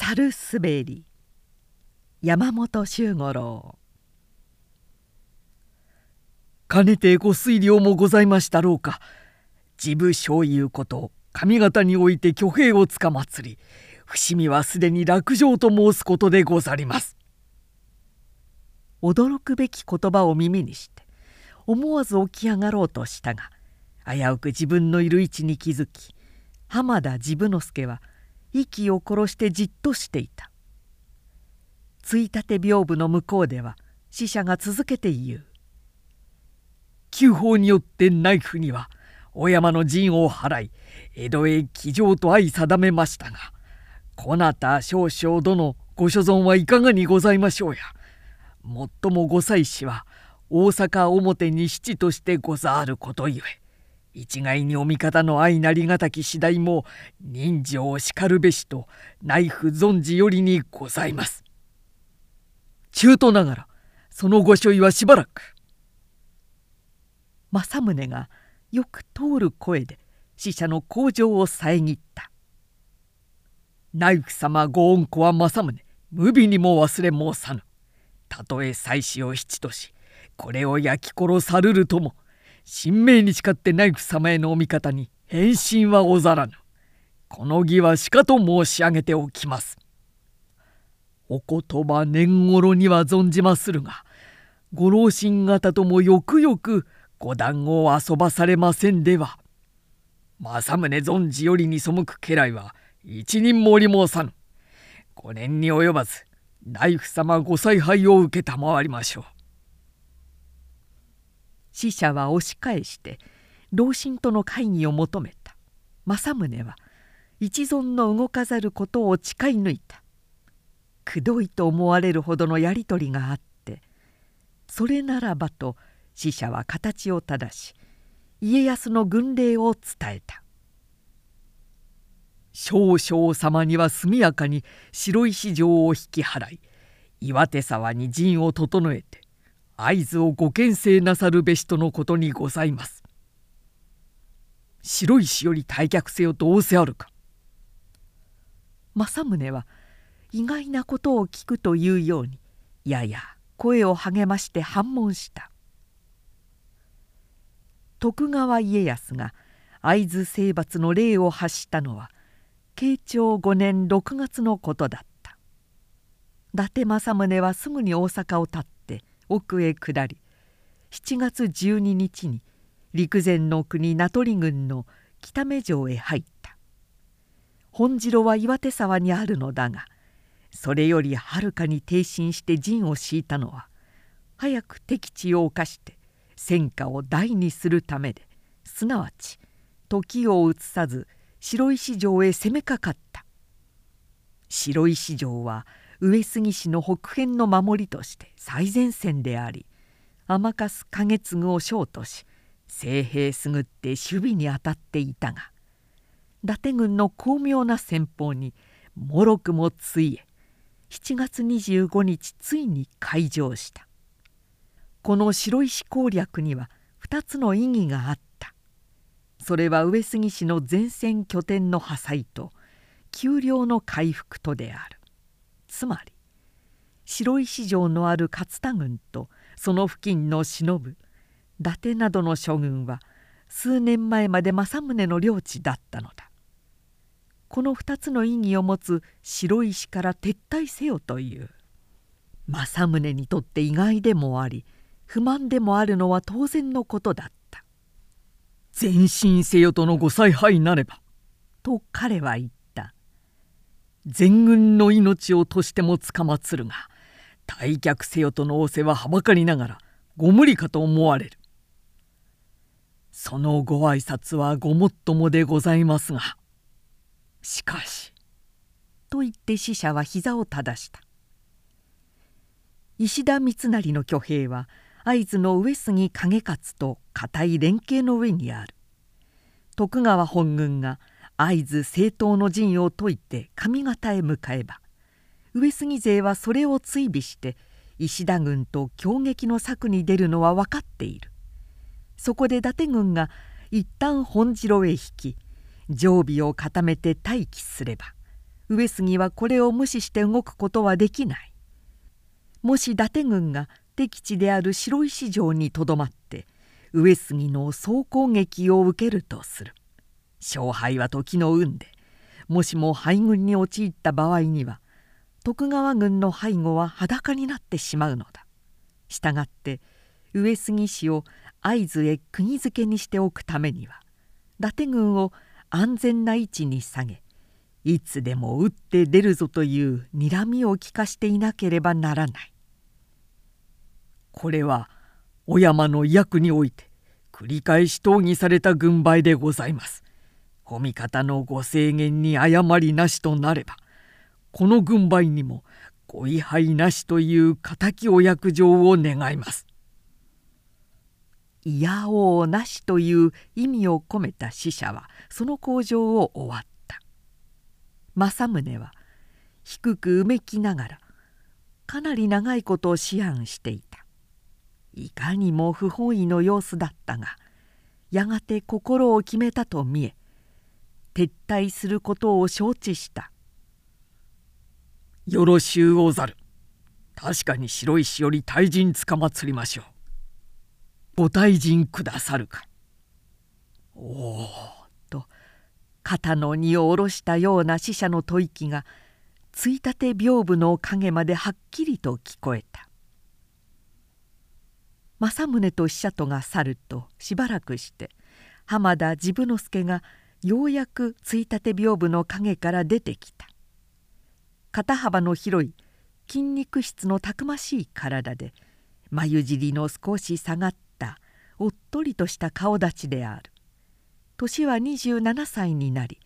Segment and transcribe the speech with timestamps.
[0.00, 1.04] 猿滑り
[2.22, 3.78] 山本周五郎。
[6.68, 9.00] かねてご推量もございましたろうか。
[9.76, 13.58] 自部所有こと上方において挙兵をつかまつり
[14.06, 17.16] 伏見はすでに落城と申すことでござります。
[19.02, 21.02] 驚くべき言葉を耳にして
[21.66, 23.50] 思わず起き上がろうとしたが
[24.06, 26.14] 危うく自分のいる位置に気づき
[26.68, 28.00] 浜田治部之助は
[28.52, 30.50] 息を殺してじっとしていた
[32.02, 33.76] ついたて屏風の向こうでは
[34.10, 35.46] 死者が続けて言う
[37.10, 38.88] 「旧法によってナイフには
[39.34, 40.70] 小山の陣を払い
[41.14, 43.38] 江戸へ騎乗と相定めましたが
[44.16, 47.80] こなた少々殿ご所存はいかがにございましょうや。
[48.62, 50.04] もっともご妻子は
[50.50, 53.60] 大阪表に七としてござることゆえ
[54.20, 56.84] 一概にお味方の愛なりがたき次第も
[57.20, 58.88] 人情をしかるべしと
[59.22, 61.44] ナイフ存じよりにございます。
[62.90, 63.68] 中途ながら
[64.10, 65.54] そのご所意はしばらく。
[67.52, 68.28] 政宗が
[68.72, 70.00] よく通る声で
[70.36, 72.30] 死者の向上を遮った
[73.94, 77.62] 「ナイフ様ご恩子は政宗無備にも忘れ申さぬ。
[78.28, 79.94] たとえ妻子を七とし
[80.36, 82.14] これを焼き殺さるるとも
[82.70, 86.52] 神明に誓ってナイフ様へのお味方に返信はござらぬ。
[87.26, 89.78] この儀はしかと申し上げておきます。
[91.30, 94.04] お言葉年頃には存じまするが
[94.74, 96.86] ご老臣方ともよくよく
[97.18, 99.38] ご談を遊ばされませんでは。
[100.38, 104.34] 政宗存じよりに背く家来は一人もおり申さぬ。
[105.16, 106.26] 5年に及ばず
[106.66, 109.37] 内府様ご采配を受けたまわりましょう。
[111.78, 113.20] 死者は押し返して
[113.70, 115.54] 老臣との会議を求めた。
[116.06, 116.74] 政宗は
[117.38, 120.02] 一存の動かざることを誓い抜いた。
[121.04, 123.80] くどいと思われるほどのやり取りがあって
[124.66, 125.76] それならばと
[126.16, 127.74] 死者は形を正し
[128.40, 130.42] 家康の軍令を伝えた。
[132.52, 136.60] 少々様には速やかに白石城を引き払い
[137.20, 139.17] 岩手沢に陣を整えて
[139.80, 143.04] 合図をご牽制なさるべしとのことにございます。
[144.82, 147.08] 白石より退却せよどうせあるか。
[148.96, 149.68] 政宗は
[150.32, 152.40] 意外なことを聞くというように
[152.84, 153.20] やや
[153.56, 155.52] 声を励まして反問した。
[158.00, 159.32] 徳川家康が
[159.80, 162.10] 会津征伐の令を発したのは
[162.74, 165.38] 慶長5年6月のことだった
[166.52, 168.77] 伊達政宗はすぐに大阪を立って
[169.28, 170.18] 奥へ下り
[170.90, 172.42] 7月12日に
[172.94, 174.86] 陸前の国名取郡の
[175.20, 176.56] 北目城へ入った。
[177.70, 179.84] 本城は岩手沢にあるのだが
[180.50, 183.68] それよりはるかに挺身して陣を敷いたのは
[184.36, 185.98] 早く敵地を侵して
[186.34, 188.22] 戦果を大にするためで
[188.64, 189.38] すなわち
[189.88, 191.06] 時を移さず
[191.40, 193.24] 白石城へ攻めかかった。
[194.48, 195.66] 白石城は
[196.00, 199.66] 上杉氏の北辺の守りとして最前線であり
[200.26, 202.24] 天粕景継を将とし
[202.66, 205.50] 精兵すぐって守備に当たっていたが
[206.44, 208.54] 伊達軍の巧妙な戦法に
[208.94, 210.28] もろくもついえ
[210.90, 213.86] 7月25日ついに開城した。
[215.02, 216.70] この白石攻略には
[217.08, 218.54] 2つの意義があった。
[219.38, 222.52] それは上杉氏の前線拠点の破砕と
[223.12, 224.97] 丘陵の回復とである。
[225.68, 226.12] つまり
[227.04, 230.78] 白石城のある勝田軍とその付近の忍
[231.60, 233.00] 伊達などの諸軍は
[233.48, 236.30] 数年前まで政宗の領地だったのだ。
[237.48, 241.48] この2つの意義を持つ白石から撤退せよという
[242.46, 244.66] 政宗にとって意外でもあり
[245.06, 247.64] 不満でもあるのは当然のことだった。
[248.80, 251.00] 前進せよとのご采配なれば」
[251.64, 252.54] と彼は言った
[254.08, 256.74] 「全軍の命をとしてもつかまつるが
[257.46, 259.78] 退却せよとの仰せははばかりながら
[260.16, 261.38] ご無理かと思われる」
[263.12, 266.38] そのご挨拶はごもっともでございますが
[267.42, 268.14] しかし」
[269.10, 271.00] と言って使者は膝を正した。
[272.98, 274.68] 石田三成の挙兵は
[275.04, 278.74] 会津の上杉景勝と固い連携の上にある。
[279.76, 280.98] 徳川本軍が
[281.40, 284.80] 会津政党の陣を解いて上方へ向かえば
[285.54, 287.56] 上杉勢はそれを追尾して
[287.96, 291.30] 石田軍と強撃の策に出るのは分かっている。
[292.16, 293.30] そこで伊達軍が
[293.70, 295.36] 一旦本城へ引き
[295.88, 298.06] 常備を固めて待機すれば
[298.68, 301.52] 上杉はこれを無視して動くことはできない。
[302.62, 306.48] もし伊達軍が敵地である白石城にとどまって
[306.92, 309.72] 上杉の総攻撃を受けるとする。
[310.40, 311.86] 勝敗は時の運で
[312.48, 314.80] もしも敗軍に陥った場合には
[315.44, 318.46] 徳川軍の背後は裸になってしまうのだ
[319.08, 319.80] したがって
[320.34, 321.24] 上杉氏を
[321.60, 324.00] 会津へ釘付けにしておくためには
[324.60, 325.32] 伊達軍を
[325.70, 327.22] 安全な位置に下げ
[327.84, 332.52] いつでも打って出るぞという睨みを利かしていなければならない
[334.32, 334.90] これは
[335.46, 336.88] 小山の役において
[337.32, 340.02] 繰り返し討議された軍配でございます。
[340.70, 343.76] お味方のご制限に誤りなしとなれば
[344.52, 345.64] この軍配にも
[346.06, 349.66] ご位牌なしという敵お役状を願います。
[351.64, 357.00] いやおうなしという意味を込めた使者はその口上を終わった
[358.14, 358.92] 政宗は
[359.64, 360.98] 低くうめきながら
[361.86, 364.04] かなり長いことを思案していた
[364.94, 367.36] いかにも不本意の様子だったが
[368.10, 370.14] やがて心を決めたと見え
[371.18, 373.32] 撤退することを承知した
[375.26, 376.36] 「よろしゅうござる。
[377.16, 379.84] 確かに白石より大陣つかまつりましょう」
[381.18, 382.62] ご退陣くださるか。
[383.96, 384.48] おお
[385.10, 385.26] と
[386.04, 388.86] 肩の荷を下ろしたような死者の吐息が
[389.50, 392.88] ついたて屏風の影まではっきりと聞こえた。
[395.18, 398.10] 政宗と使者とが去るとしばらくして
[398.66, 400.04] 浜田治部之助が
[400.42, 403.48] ようやくついたて屏風の影から出てきた。
[404.70, 405.74] 肩幅の広い
[406.28, 408.52] 筋肉質のたくましい体で
[409.10, 411.18] 眉尻の少し下がった
[411.58, 413.50] おっとりとした顔立ちである。
[414.36, 416.20] 年は27歳になり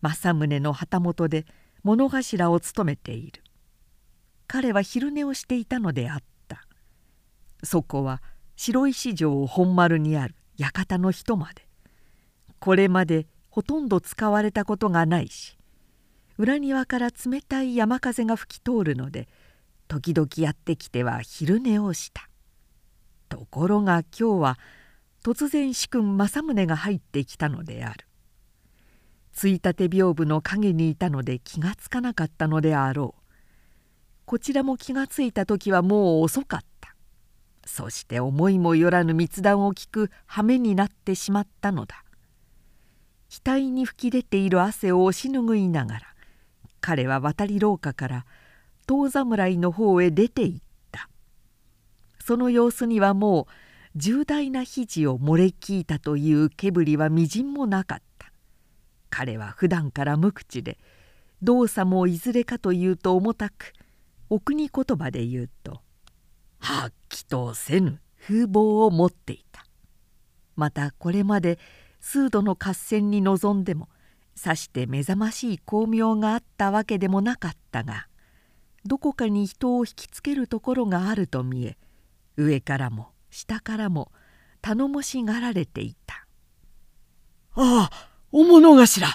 [0.00, 1.44] 政宗の旗本で
[1.82, 3.42] 物頭を務めている。
[4.46, 6.64] 彼は昼寝をしていたのであった。
[7.64, 8.22] そこは
[8.54, 11.66] 白石城本丸にある館の人まで。
[12.60, 13.26] これまで
[13.58, 15.58] ほとんど使われたことがないし
[16.36, 19.26] 裏庭から冷たい山風が吹き通るので
[19.88, 22.28] 時々やってきては昼寝をした。
[23.28, 24.58] ところが今日は
[25.24, 28.06] 突然主君政宗が入ってきたのである。
[29.32, 33.22] ついたて屏風の陰にいたので気がつかなかったのであろう。
[34.24, 36.94] こちらも気がついた時はもう遅かった。
[37.66, 42.04] そして思いもよらぬ密談を聞く羽目になってしまったのだ。
[43.28, 46.00] 額に噴き出ている汗を押し拭いながら
[46.80, 48.26] 彼は渡り廊下から
[48.86, 50.58] 遠侍の方へ出て行っ
[50.90, 51.10] た。
[52.24, 53.46] その様子にはもう
[53.96, 58.32] 重大な肘を漏れ聞いたという毛振りはみじんもなかった。
[59.10, 60.78] 彼は普段から無口で
[61.42, 63.72] 動作もいずれかというと重たく
[64.30, 65.80] お国言葉で言うと
[66.60, 69.64] 「はっきとせぬ風貌を持っていた」
[70.56, 71.58] またこれまで
[72.10, 73.90] 数度の合戦に臨んでも
[74.34, 78.08] さして目覚ましい巧妙があったわけでもなかったが
[78.86, 81.76] どこかに人を引きつけるところがあると見え
[82.38, 84.10] 上からも下からも
[84.62, 86.26] 頼もしがられていた
[87.52, 89.06] 「ああお物頭!」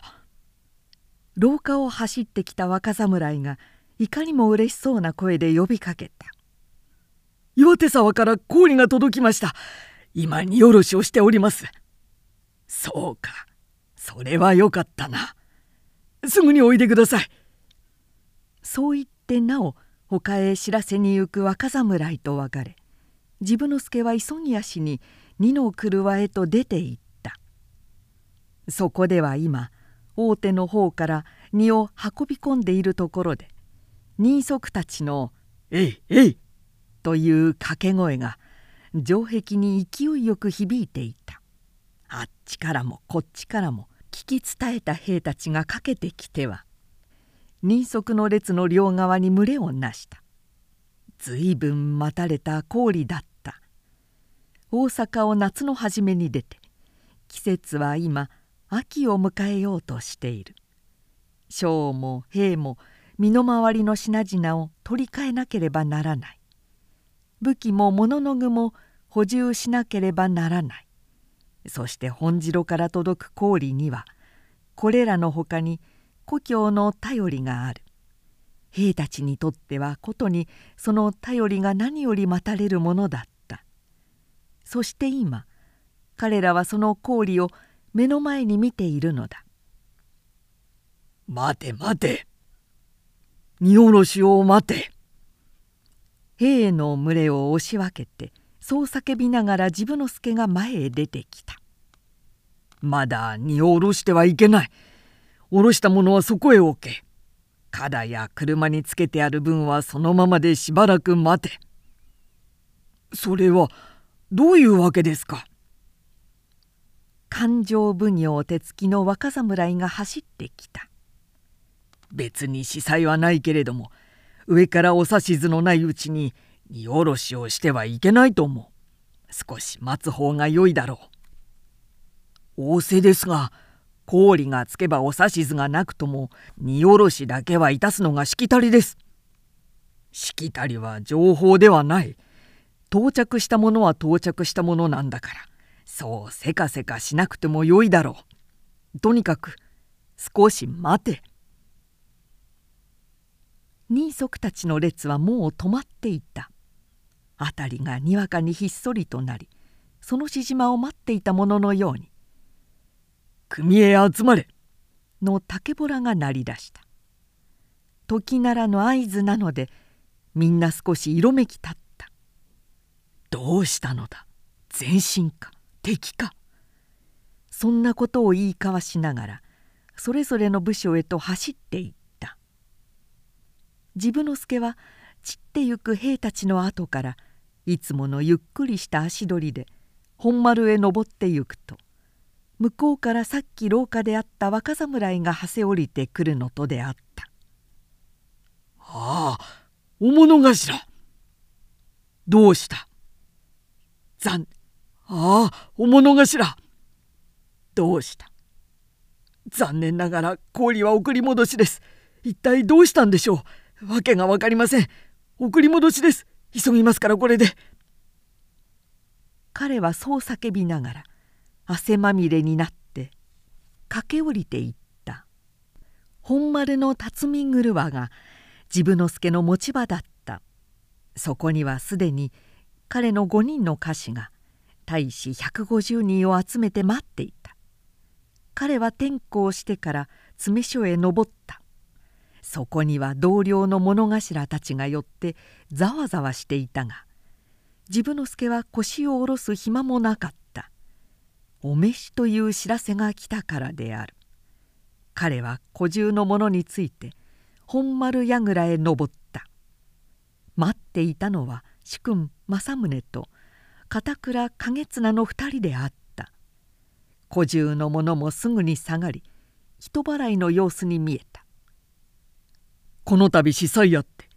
[1.36, 3.58] 廊下を走ってきた若侍が
[3.98, 6.28] いかにもうれしそうな声で呼びかけた
[7.58, 9.56] 「岩手沢から氷が届きました。
[10.14, 11.66] 今荷下ろしをしております」
[12.68, 13.32] 「そうか。
[13.96, 15.36] それはよかったな。
[16.28, 17.30] すぐにおいでください」
[18.62, 19.76] そう言ってなお
[20.08, 22.76] 他へ知らせに行く若侍と別れ
[23.44, 25.02] 治部之助は急ぎ足に
[25.40, 27.38] 二の車へと出て行った。
[28.70, 29.72] そこでは今
[30.16, 33.50] 大手の方から荷を運び込んでいるところで
[34.18, 35.34] 人足たちの
[35.72, 36.38] 「えいえい!」
[37.04, 38.38] という掛け声が
[39.06, 41.23] 城壁に勢いよく響いていた。
[42.16, 46.64] あっちからもこっちからも聞き伝えた兵たちが駆けてきては
[47.64, 50.22] 人足の列の両側に群れをなした。
[51.18, 53.62] 随分待たれた氷だった。
[54.70, 56.60] 大阪を夏の初めに出て
[57.30, 58.30] 季節は今
[58.70, 60.56] 秋を迎えようとしている。
[61.50, 62.78] 将も兵も
[63.18, 66.40] 身の回りの品々を取り替えなければならない。
[67.42, 68.76] 武器も物の具も
[69.10, 70.83] 補充しなければならない。
[71.68, 74.06] そして本城から届く氷には
[74.76, 75.80] これらのほかに
[76.26, 77.82] 故郷の頼りがある。
[78.72, 83.28] 兵たちにとってはことにその頼りが何より待たれるものだ
[84.74, 85.46] そして今
[86.16, 87.50] 彼らはその氷を
[87.94, 89.46] 目の前に見ているのだ
[91.30, 92.26] 「待て待て。
[93.60, 94.92] 荷下ろしを待て」
[96.38, 98.33] 兵の群れを押し分けて
[98.66, 101.60] そう叫びながら治部之助が前へ出てきた
[102.80, 104.72] 「まだ荷を下ろしてはいけない。
[105.52, 107.04] 下ろしたものはそこへ置け。
[107.72, 111.60] 肩や車につけてある分はそのままでしばらく待て」
[113.14, 113.68] それは
[114.32, 115.46] どういうわけですか？
[117.28, 120.88] 勘定奉行手つきの若侍が走ってきた。
[122.14, 123.92] 別に司祭はないけれども
[124.48, 126.34] 上からお指図のないうちに
[126.74, 128.66] 荷下ろしをしてはいけないと思う。
[129.32, 131.00] 少し待つ方が良いだろ
[132.58, 132.62] う。
[132.62, 133.52] 仰せですが
[134.08, 138.98] 氷がつけばお指図がなくとも荷下ろしだけはいたすのがしきたりです。
[140.12, 142.18] しきたりは情報ではない。
[142.92, 145.36] 到着したものは到着したものなんだから
[145.86, 148.18] そうせかせかしなくてもよいだろ
[148.96, 149.00] う。
[149.00, 149.58] とにかく
[150.18, 151.22] 少し待て。
[153.90, 156.50] 人足たちの列はもう止まっていた。
[157.38, 159.50] 辺りがにわかにひっそりとなり
[160.02, 162.12] そのしじまを待っていたもののように
[163.50, 164.48] 「組へ集まれ!」
[165.22, 166.82] の竹ぼらが鳴り出した。
[168.08, 169.70] 時ならの合図なので
[170.36, 172.12] みんな少し色めき立った
[173.30, 174.28] どうしたのだ？
[174.78, 175.52] 前進か？
[175.82, 176.34] 敵か？
[177.50, 179.42] そんなことを言い交わしながら
[179.96, 182.38] それぞれの部署へと走っていった。
[183.98, 184.78] 治部之助は
[185.24, 187.18] 散ってゆく兵たちの後から
[187.66, 189.66] いつものゆっくりした足取りで
[190.18, 191.78] 本丸へ登ってゆくと
[192.60, 197.28] 向こうからさっき廊下であった若侍がはせ降りてくるのとであった
[198.80, 199.64] 「ああ
[200.00, 200.74] お物頭。
[202.28, 202.88] どうした？
[204.20, 204.48] 残
[205.08, 206.58] ああお物頭。
[207.76, 208.30] どうした？
[209.50, 211.82] 残念ながら氷は送り戻しです。
[212.24, 213.44] 一体どうしたんでしょ
[213.82, 213.94] う？
[213.94, 214.88] わけが分かりません。
[215.40, 216.28] 送り戻しです。
[216.54, 217.48] 急ぎますからこれで。
[219.54, 221.04] 彼はそう叫びながら
[221.66, 223.12] 汗まみれになって
[223.88, 224.76] 駆け下りていっ
[225.06, 225.26] た。
[226.22, 228.12] 本丸の辰巳車が
[228.70, 230.42] 治部之助の持ち場だった。
[231.16, 232.32] そこにはすでに
[232.88, 234.32] 彼の5人の家臣が
[234.86, 237.56] 大使150人を集めて待っていた。
[238.54, 241.63] 彼は転校してから詰所へ登った。
[242.44, 245.36] そこには同僚の物頭たちが寄って
[245.72, 247.06] ざわざわしていたが
[247.92, 250.70] 治部之助は腰を下ろす暇もなかった。
[251.62, 254.16] お召しという知らせが来たからである。
[255.14, 257.12] 彼は小獣の者について
[257.66, 259.46] 本丸櫓へ登った。
[260.56, 263.28] 待っていたのは主君政宗と
[263.90, 266.32] 片倉景綱の二人であった。
[267.30, 269.24] 小獣の者もすぐに下がり
[269.80, 271.43] 人払いの様子に見えた。
[273.04, 274.30] この度司祭あって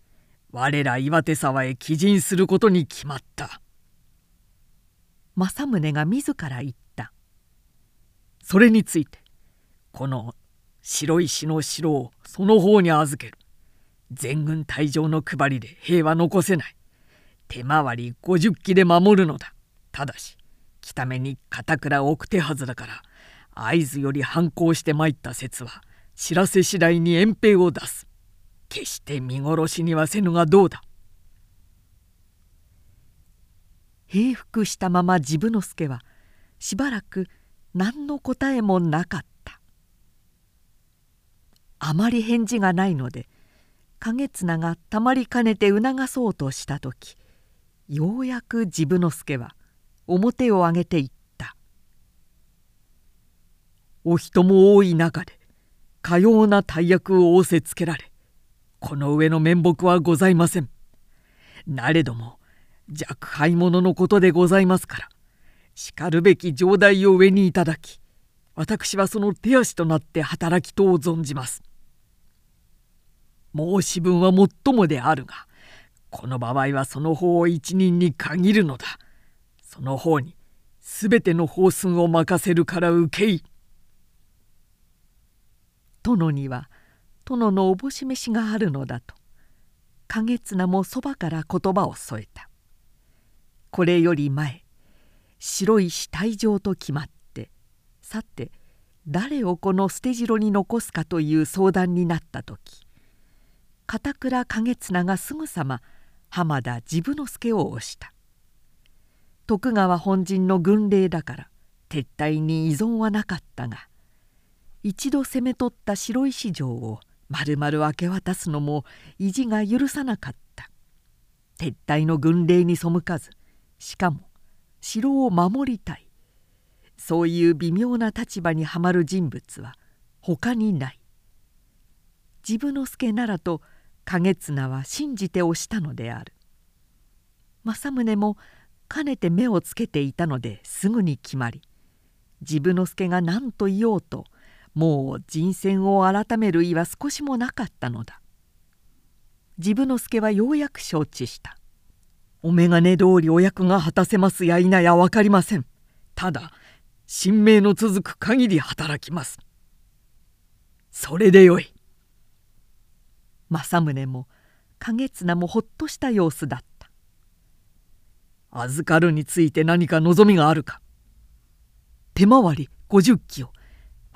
[0.51, 3.61] 我ら岩手沢へ帰陣することに決まった。
[5.37, 7.13] 政宗が自ら言った。
[8.43, 9.19] それについて
[9.93, 10.35] この
[10.83, 13.39] 白石の城をその方に預ける。
[14.13, 16.77] 全軍退場の配りで兵は残せない。
[17.49, 19.53] 手回り50機で守るのだ。
[19.93, 20.37] ただし
[20.81, 23.03] 北目に片倉を置く手はずだから
[23.55, 25.83] 会津より反抗して参った説は
[26.15, 28.06] 知らせ次第に遠兵を出す。
[28.69, 30.83] 決して見殺しにはせぬがどうだ。
[34.07, 36.03] 平服したまま治部之助は
[36.59, 37.27] しばらく
[37.75, 39.27] 何の答えもなかった。
[41.79, 43.29] あまり返事がないので
[44.01, 47.17] 景綱がたまりかねて促そうとした時
[47.89, 49.55] ようやく治部之助は
[50.07, 51.57] 表を上げていった
[54.05, 55.39] 「お人も多い中で
[56.03, 58.11] かような大役を仰せつけられ
[58.87, 60.69] この上の面目はございません。
[61.67, 62.39] なれども
[62.89, 65.09] 若輩者のことでございますから
[65.75, 68.01] しかるべき上代を上にいただき
[68.55, 71.65] 私はその手足となって働きとを存じます。
[73.57, 75.49] 申し分はもっともであるが
[76.11, 78.87] この場合はその方を一人に限るのだ。
[79.65, 80.37] その方に
[80.81, 83.43] 全ての法寸を任せるから受けい。
[86.05, 86.71] 殿には
[87.27, 89.15] 殿のおぼし飯があるのだと。
[90.09, 92.49] 景綱もそばから言葉を添えた。
[93.71, 94.65] これより前
[95.39, 97.51] 白石退場と決まって
[98.01, 98.51] さて
[99.07, 102.87] 誰をこの捨て城に残すかという相談になった時
[103.87, 105.83] 片倉景綱がすぐさま
[106.31, 108.13] 浜田治部之助を押した。
[109.47, 111.49] 徳川本陣の軍令だから
[111.89, 113.89] 撤退に依存はなかったが
[114.83, 118.85] 一度攻め取った白石城を丸々明け渡すのも
[119.19, 120.71] 意地が許さなかった。
[121.59, 123.31] 撤退の軍令に背かず
[123.79, 124.29] しかも
[124.81, 126.07] 城を守りたい。
[126.97, 129.75] そういう微妙な立場にはまる人物は
[130.21, 131.01] 他にない。
[132.43, 133.61] 治部之助ならと
[134.05, 136.33] 景綱は信じて押したのである。
[137.65, 138.37] 政宗も
[138.87, 141.61] かねて目をつけていたのですぐに決まり
[142.45, 144.25] 治部之助が何と言おうと
[144.77, 148.21] もう人選を改める意は少しもなかったのだ。
[149.59, 151.57] 治部之助はようやく承知した。
[152.43, 155.65] お眼鏡通りお役が果たせますや否や分かりません。
[156.15, 156.53] ただ
[157.09, 159.39] 神明の続く限り働きます。
[160.91, 161.73] それでよい。
[163.49, 164.29] 政宗も
[164.79, 166.91] 景綱もほっとした様子だった。
[168.51, 170.83] 預かるについて何か望みがあるか。
[172.13, 173.56] 手回り50機を。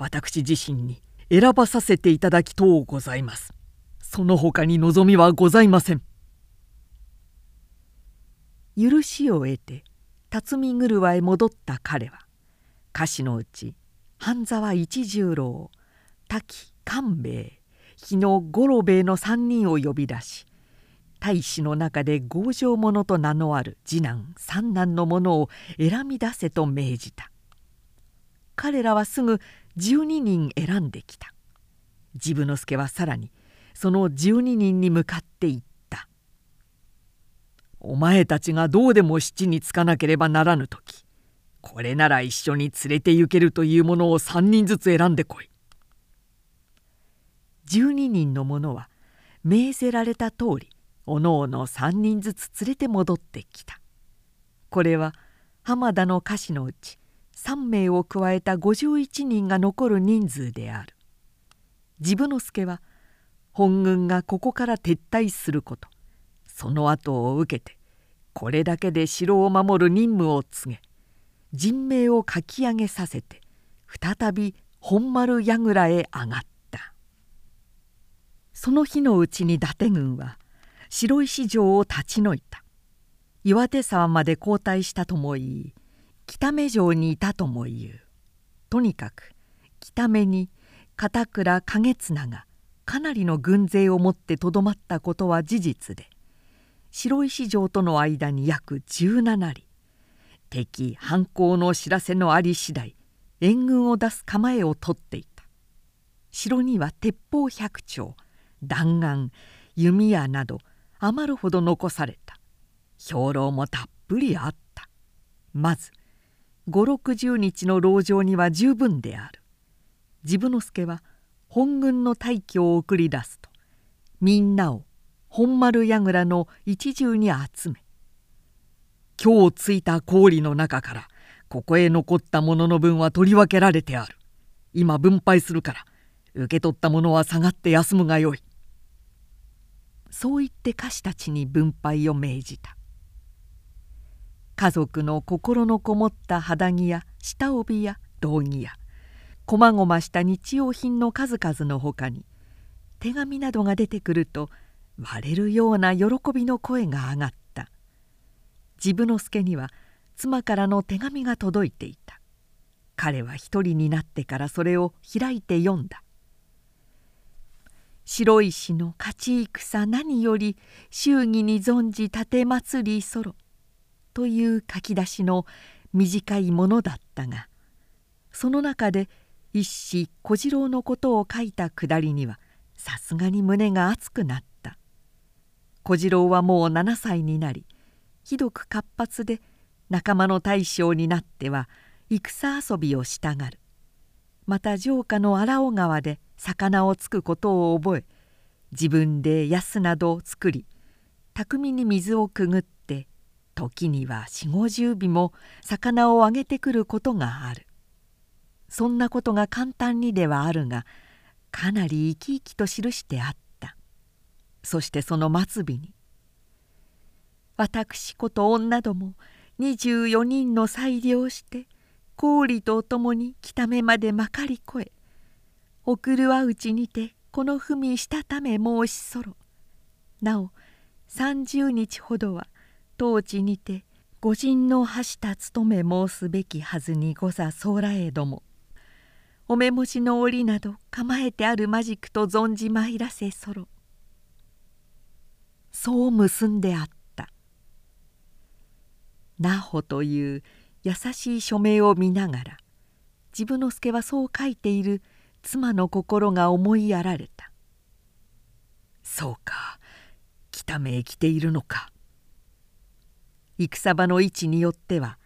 [0.01, 3.53] 私自身に選ばさせていただきとうございます。
[4.01, 6.01] その他に望みはございません。
[8.75, 9.83] 許しを得て
[10.31, 12.21] 辰巳車へ戻った彼は
[12.95, 13.75] 歌詞のうち
[14.17, 15.69] 半沢一十郎
[16.27, 17.59] 滝官兵衛
[17.95, 20.47] 日野五郎兵衛の3人を呼び出し
[21.19, 27.29] 大使の中で強情者と名のある次男三男の者を選び出せと命じた。
[28.61, 29.39] 彼らはすぐ
[29.77, 31.33] 12人選んできた。
[32.19, 33.31] 治部之助はさらに
[33.73, 36.07] その12人に向かって言った
[37.79, 41.05] 「お前たちがどうでも七につかなければならぬ時
[41.61, 45.49] これなら一緒に連れて行けるというものを3人ずつ選んでこい」
[47.67, 48.89] 12人の者は
[49.43, 50.69] 命ぜられた通り
[51.05, 53.79] おのおの3人ずつ連れて戻ってきた。
[54.69, 55.13] これは
[55.63, 56.97] 浜田の歌詞のうち
[57.43, 60.95] 3名を加えた51人が残る人数である。
[61.99, 62.83] 治部之助は
[63.51, 65.89] 本軍がここから撤退すること。
[66.45, 67.77] その後を受けて
[68.33, 70.81] これだけで城を守る任務を告げ
[71.53, 73.41] 人命を書き上げさせて
[73.87, 76.93] 再び本丸櫓へ上がった。
[78.53, 80.37] その日のうちに伊達軍は
[80.89, 82.63] 白石城を立ち退いた。
[83.43, 85.73] 岩手沢まで後退したとも言い
[86.31, 88.01] 北目城にいたとも言う。
[88.69, 89.33] とにかく
[89.81, 90.49] 北目に
[90.95, 92.45] 片倉景綱が
[92.85, 96.09] かなりの軍勢を持ってとどまったことは事実で
[96.89, 99.63] 白石城との間に約17里
[100.49, 102.95] 敵反抗の知らせのあり次第
[103.41, 105.43] 援軍を出す構えをとっていた。
[106.31, 108.15] 城には鉄砲百丁
[108.63, 109.31] 弾丸
[109.75, 110.59] 弓矢など
[110.97, 112.39] 余るほど残された。
[112.97, 114.87] 兵糧もたっぷりあった。
[115.51, 115.91] まず
[116.71, 119.41] 五六十日の籠城には十分である。
[120.25, 121.03] 治部之助は
[121.47, 123.49] 本軍の大挙を送り出すと
[124.21, 124.85] みんなを
[125.27, 127.83] 本丸櫓の一重に集め
[129.21, 131.07] 今日ついた氷の中から
[131.49, 134.15] ここへ残ったものの分は取り分けられてある。
[134.73, 135.85] 今分配するから
[136.33, 138.41] 受け取ったものは下がって休むがよい。
[140.09, 142.77] そう言って歌手たちに分配を命じた。
[144.61, 148.73] 家族の心のこもった肌着や下帯や道着や
[149.47, 152.27] こまごました日用品の数々のほかに
[152.99, 154.51] 手紙などが出てくると
[154.99, 157.71] 割れるような喜びの声が上がった。
[158.77, 159.71] 治部之助には
[160.15, 162.21] 妻からの手紙が届いていた。
[162.95, 166.03] 彼は一人になってからそれを開いて読んだ。
[168.05, 170.55] 白石の勝ち戦何より
[170.91, 173.33] 祝儀に存じ立祭りそろ。
[174.13, 175.45] という書き出しの
[175.93, 177.47] 短いものだったが
[178.31, 179.09] その中で
[179.53, 182.39] 一子小次郎のことを書いたくだりには
[182.75, 184.77] さすがに胸が熱くなった。
[185.83, 187.65] 小次郎はもう7歳になり
[188.23, 189.41] ひどく活発で
[189.89, 191.67] 仲間の大将になっては
[192.09, 193.59] 戦遊びをしたがる。
[194.45, 198.05] また城下の荒尾川で魚をつくことを覚え
[198.71, 200.65] 自分で安などを作り
[201.33, 202.65] 巧みに水をくぐっ
[203.55, 207.67] 時には四五十尾も魚をあげてくることがある。
[208.69, 210.85] そんなことが簡単にではあるが
[211.51, 213.75] かなり生き生きと記してあった。
[214.63, 215.93] そしてその末尾に
[217.57, 219.15] 「私こと女ども
[219.59, 221.67] 24人の裁量して
[222.15, 224.91] 氷と共に北目までまかり越え
[225.83, 229.35] 送るはうちにてこの文したため申しそろ。
[230.21, 230.51] なお
[231.09, 232.47] 30日ほどは
[233.01, 233.83] 当地にて
[234.19, 238.43] 御人の発した務め申すべきはずにござ候らえども。
[239.47, 243.67] お目文字の折など構えてあるマジックと存じ参らせそろ。
[245.71, 246.85] そう結んであっ
[247.15, 247.29] た。
[249.39, 250.43] 那穂という
[250.83, 252.57] 優しい署名を見ながら
[253.33, 255.01] 自分の助はそう書いている
[255.41, 257.51] 妻の心が思いやられた。
[259.01, 259.79] そうか
[260.51, 261.90] 北目へ来ているのか。
[263.71, 265.17] 戦場の位置によっては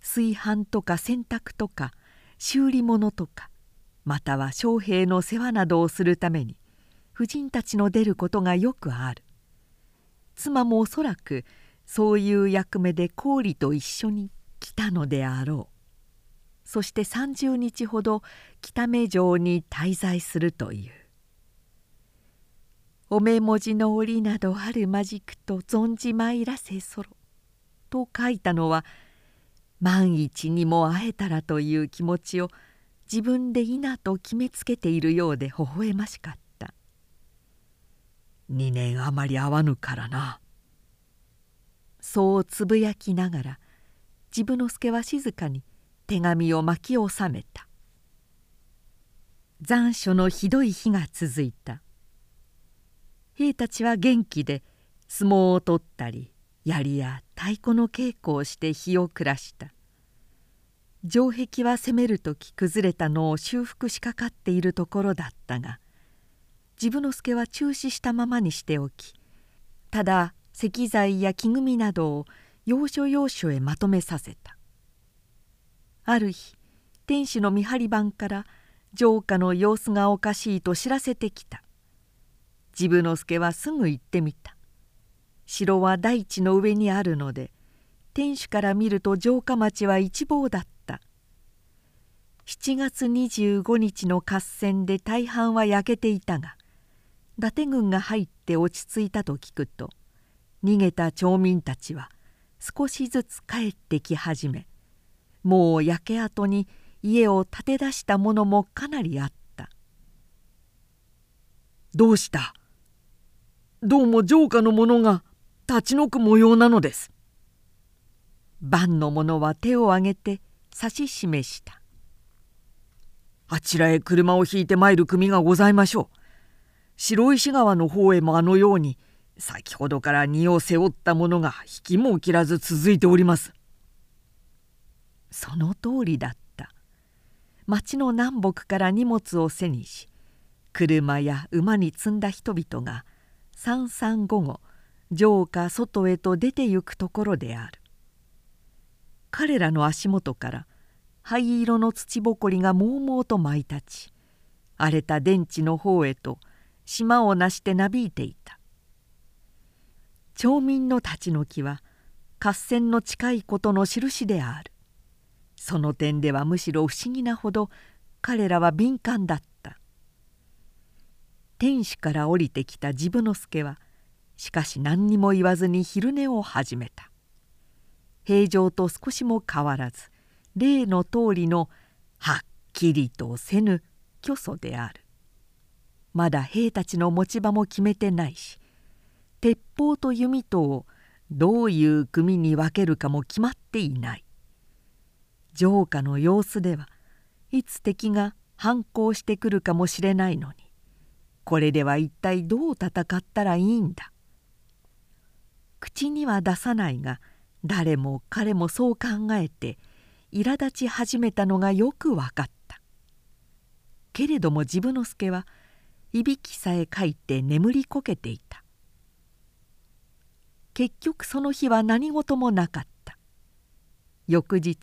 [0.00, 1.92] 炊飯とか洗濯とか
[2.38, 3.50] 修理物とか
[4.04, 6.56] または将兵の世話などをするために
[7.12, 9.22] 婦人たちの出ることがよくある。
[10.34, 11.44] 妻もおそらく
[11.86, 15.76] そういう役目で氷と一緒に来たのであろう。
[16.68, 18.22] そして30日ほど
[18.60, 20.92] 北目城に滞在するという
[23.08, 27.10] 「お目文字の折などあるまじくと存じ参らせそろ」
[27.88, 28.84] と書いたのは
[29.80, 32.50] 万一にも会えたらという気持ちを
[33.10, 36.74] 自分でいなと決めつけているようで微笑ましかった。
[38.52, 40.40] 2年余り会わぬからな。
[42.00, 43.58] そうつぶやきながら
[44.30, 45.64] 治部之助は静かに
[46.06, 47.68] 手紙を巻き収めた。
[49.62, 51.82] 残暑のひどい日が続いた。
[53.34, 54.62] 兵たちは元気で
[55.08, 56.32] 相撲を取ったり
[56.66, 59.72] 槍や太鼓の稽古をして日を暮らした。
[61.08, 65.78] 城壁は攻める時崩れたのを修復しかかっているところだったが
[66.76, 69.14] 治部之助は中止したままにしておき
[69.92, 72.24] ただ石材や木組みなどを
[72.64, 74.56] 要所要所へまとめさせた。
[76.04, 76.56] ある日
[77.06, 78.46] 天使の見張り番から
[78.96, 81.62] 城下の様子がおかしいと知らせてきた。
[82.72, 84.55] 治部之助はすぐ行ってみた。
[85.46, 87.52] 城は大地の上にあるので
[88.12, 91.00] 天守から見ると城下町は一望だった。
[92.46, 96.56] 7月25日の合戦で大半は焼けていたが
[97.38, 99.90] 伊達軍が入って落ち着いたと聞くと
[100.62, 102.08] 逃げた町民たちは
[102.60, 104.68] 少しずつ帰ってき始め
[105.42, 106.68] もう焼け跡に
[107.02, 109.68] 家を建て出したものもかなりあった
[111.96, 112.54] 「どうした？
[113.82, 115.24] どうも城下の者が
[115.68, 117.10] 立ち退く模様なのです」
[118.62, 120.40] 番の者は手を挙げて
[120.74, 121.80] 指し示した
[123.48, 126.16] 「あちらへ車を引いて参る組がございましょう」
[126.96, 128.98] 白石川の方へもあのように
[129.38, 133.52] 先ほどから荷を背負ったものが引きも切らず続いております。
[135.30, 136.46] その通りだった。
[137.66, 140.08] 町の南北から荷物を背にし
[140.72, 143.04] 車や馬に積んだ人々が
[143.56, 144.60] 三三午後
[145.14, 147.80] 城下外へと出て行くところである。
[149.30, 150.66] 彼らの足元から
[151.22, 154.12] 灰色の土ぼこりがもうもうと舞い立ち
[154.76, 156.38] 荒れた電池の方へと
[156.84, 158.58] 島をなしてなびいていた。
[160.34, 161.82] 町民の立ち退きは
[162.38, 164.72] 合戦の近いことの印である。
[165.56, 167.70] その点ではむしろ不思議なほど
[168.20, 169.78] 彼らは敏感だった。
[171.58, 173.78] 天守から降りてきた治部之助は
[174.36, 177.10] しかし何にも言わずに昼寝を始めた。
[178.24, 180.10] 平常と少しも変わらず
[180.56, 181.68] 例の通りの
[182.18, 182.38] はっ
[182.72, 183.82] きりとせぬ
[184.22, 185.00] 虚祖である。
[186.12, 188.58] まだ兵たちの持ち場も決めてないし
[189.40, 190.86] 鉄砲と弓とを
[191.30, 194.24] どういう組に分けるかも決まっていない。
[195.54, 196.88] 城下の様子では
[197.50, 200.54] いつ敵が反抗してくるかもしれないのに
[201.44, 204.12] これでは一体どう戦ったらいいんだ。
[205.80, 207.20] 口には出さないが
[207.64, 209.78] 誰も彼もそう考えて
[210.32, 212.80] 苛立ち始めたのがよく分かった。
[214.12, 215.46] けれども治部之助は
[216.12, 218.62] いびきさえかいて眠りこけていた。
[220.74, 223.18] 結局その日は何事もなかった。
[224.26, 224.78] 翌日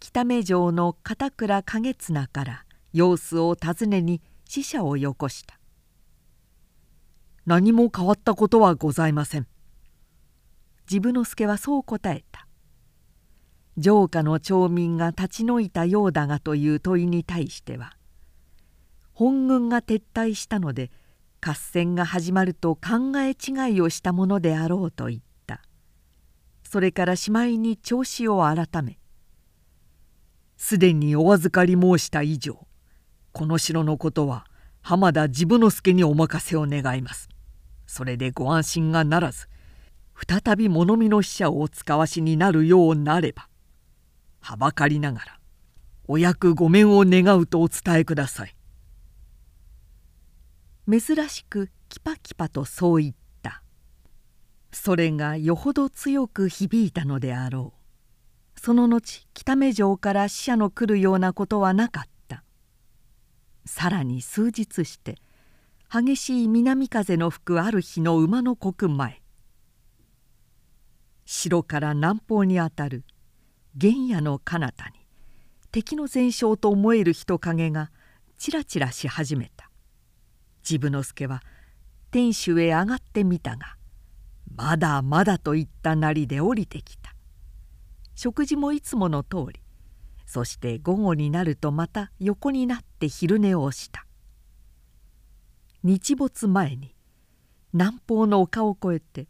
[0.00, 5.58] 北目城の片倉景綱から様子を尋ねに使者をよこした。
[7.44, 9.46] 何も変わったことはございません。
[10.86, 12.46] 治部之助はそう答えた。
[13.80, 17.92] 城下の町民が立ち退いたようだがという問いに対しては
[19.12, 20.90] 本軍が撤退したので
[21.42, 25.26] 合戦が始まると考え違いをしたものであろうと言った。
[26.68, 28.98] それからしまいに調子を改め
[30.58, 32.66] 「すでにお預かり申した以上
[33.32, 34.46] この城のことは
[34.82, 37.28] 浜田治部之助にお任せを願います」
[37.86, 39.46] それでご安心がならず
[40.16, 43.48] 再び物見の使者をお使わしになるようなれば
[44.40, 45.40] はばかりながら
[46.08, 48.56] お役御免を願うとお伝えください」
[50.88, 53.62] 珍しくキパキパとそう言った。
[54.70, 57.72] それがよほど強く響いたのであろ
[58.56, 58.60] う。
[58.60, 62.44] その後北目城から死者の来るようなことはなかった。
[63.64, 65.16] さらに数日して
[65.90, 69.22] 激しい南風の吹くある日の馬の刻前
[71.26, 73.04] 城から南方にあたる
[73.78, 74.94] 原野の彼方に
[75.72, 77.90] 敵の前哨と思える人影が
[78.38, 79.68] ちらちらし始めた。
[80.62, 81.42] 治部之助は
[82.12, 83.76] 天守へ上がってみたが
[84.54, 87.14] まだまだといったなりで降りてきた。
[88.14, 89.60] 食事もいつもの通り
[90.26, 94.06] そして午後になるとまた横になって昼寝をした。
[95.82, 96.94] 日没前に
[97.72, 99.28] 南方の丘を越えて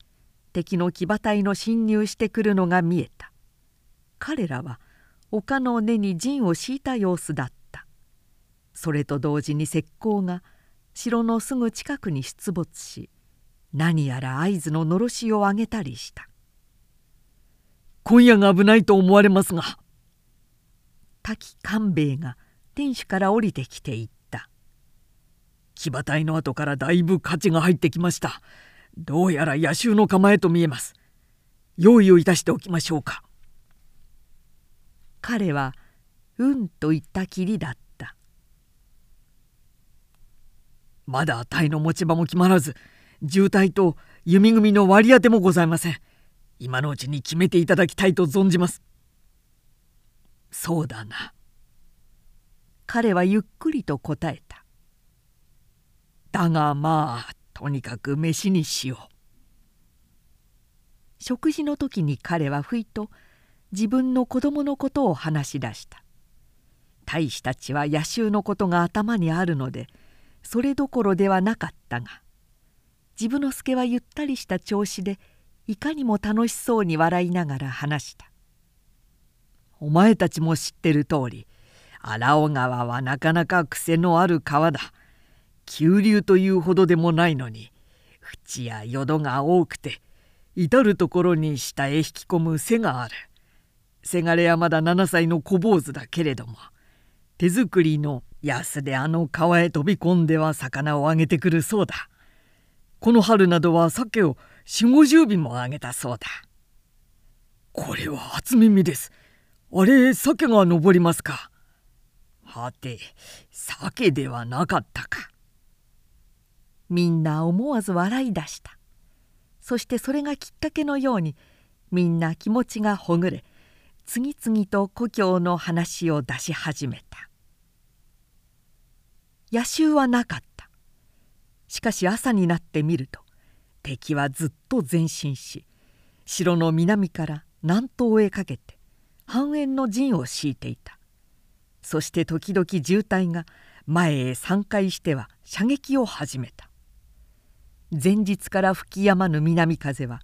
[0.57, 3.31] 敵の騎馬隊の侵入してくるのが見えた。
[4.19, 4.81] 彼らは
[5.31, 7.87] 丘の根に陣を敷いた様子だった。
[8.73, 10.43] それと同時に石膏が
[10.95, 13.11] 城のすぐ近くに出没し
[13.75, 16.27] 何やら合図ののろしを上げたりした。
[18.03, 19.63] 今夜が危ないと思われますが。
[21.23, 22.39] 滝官兵衛が
[22.75, 24.49] 天守から降りてきていった
[25.75, 28.41] 騎馬隊の後からだいぶ価値が入ってきました
[28.97, 30.95] どうやら野衆の構えと見えます。
[31.77, 33.23] 用意をいたしておきましょうか。
[35.21, 35.75] 彼は
[36.39, 38.17] 「うん」と言ったきりだった。
[41.07, 42.75] まだ隊の持ち場も決まらず
[43.29, 46.01] 渋滞と弓組の割り当てもございません。
[46.59, 48.83] 今のうちに決めていただきたいと存じます。
[50.51, 51.35] そうだな。
[52.87, 54.65] 彼はゆっくりと答えた。
[56.33, 59.15] だがまあとにかく飯にしよう。
[61.19, 63.09] 食事の時に彼はふいと
[63.73, 66.05] 自分の子供のことを話し出した。
[67.07, 69.87] 大使たちは野衆のことが頭にあるので
[70.43, 72.21] それどころではなかったが
[73.15, 75.19] 治部之助はゆったりした調子で
[75.67, 78.31] いかにも楽しそうに笑いながら話した
[79.81, 81.47] 「お前たちも知ってる通り
[82.01, 84.81] 荒尾川はなかなか癖のある川だ。
[85.67, 87.71] 急流というほどでもないのに
[88.21, 90.01] 淵や淀が多くて
[90.55, 93.15] 至る所に下へ引き込む背がある。
[94.03, 96.57] せがれはまだ7歳の小坊主だけれども
[97.39, 102.09] 手作りの安であの川へ飛び込んでは魚をあげてくるそうだ。
[103.01, 106.27] この春などは鮭を4 5 0尾もあげたそうだ。
[107.73, 109.13] これは初耳です。
[109.73, 111.51] あれ鮭が登りますか。
[112.45, 112.99] はて
[113.51, 115.29] 鮭ではなかったか。
[116.89, 118.79] みんな思わず笑い出した。
[119.61, 121.35] そしてそれがきっかけのように
[121.91, 123.45] みんな気持ちがほぐれ
[124.05, 127.29] 次々と故郷の話を出し始めた。
[129.53, 130.69] 野襲はなかった。
[131.69, 133.21] しかし朝になってみると
[133.83, 135.65] 敵はずっと前進し
[136.25, 138.79] 城の南から南東へかけて
[139.27, 140.99] 半円の陣を敷いていた。
[141.83, 143.45] そして時々渋滞が
[143.87, 146.69] 前へ3回しては射撃を始めた。
[147.91, 150.21] 前日から吹き止まぬ南風は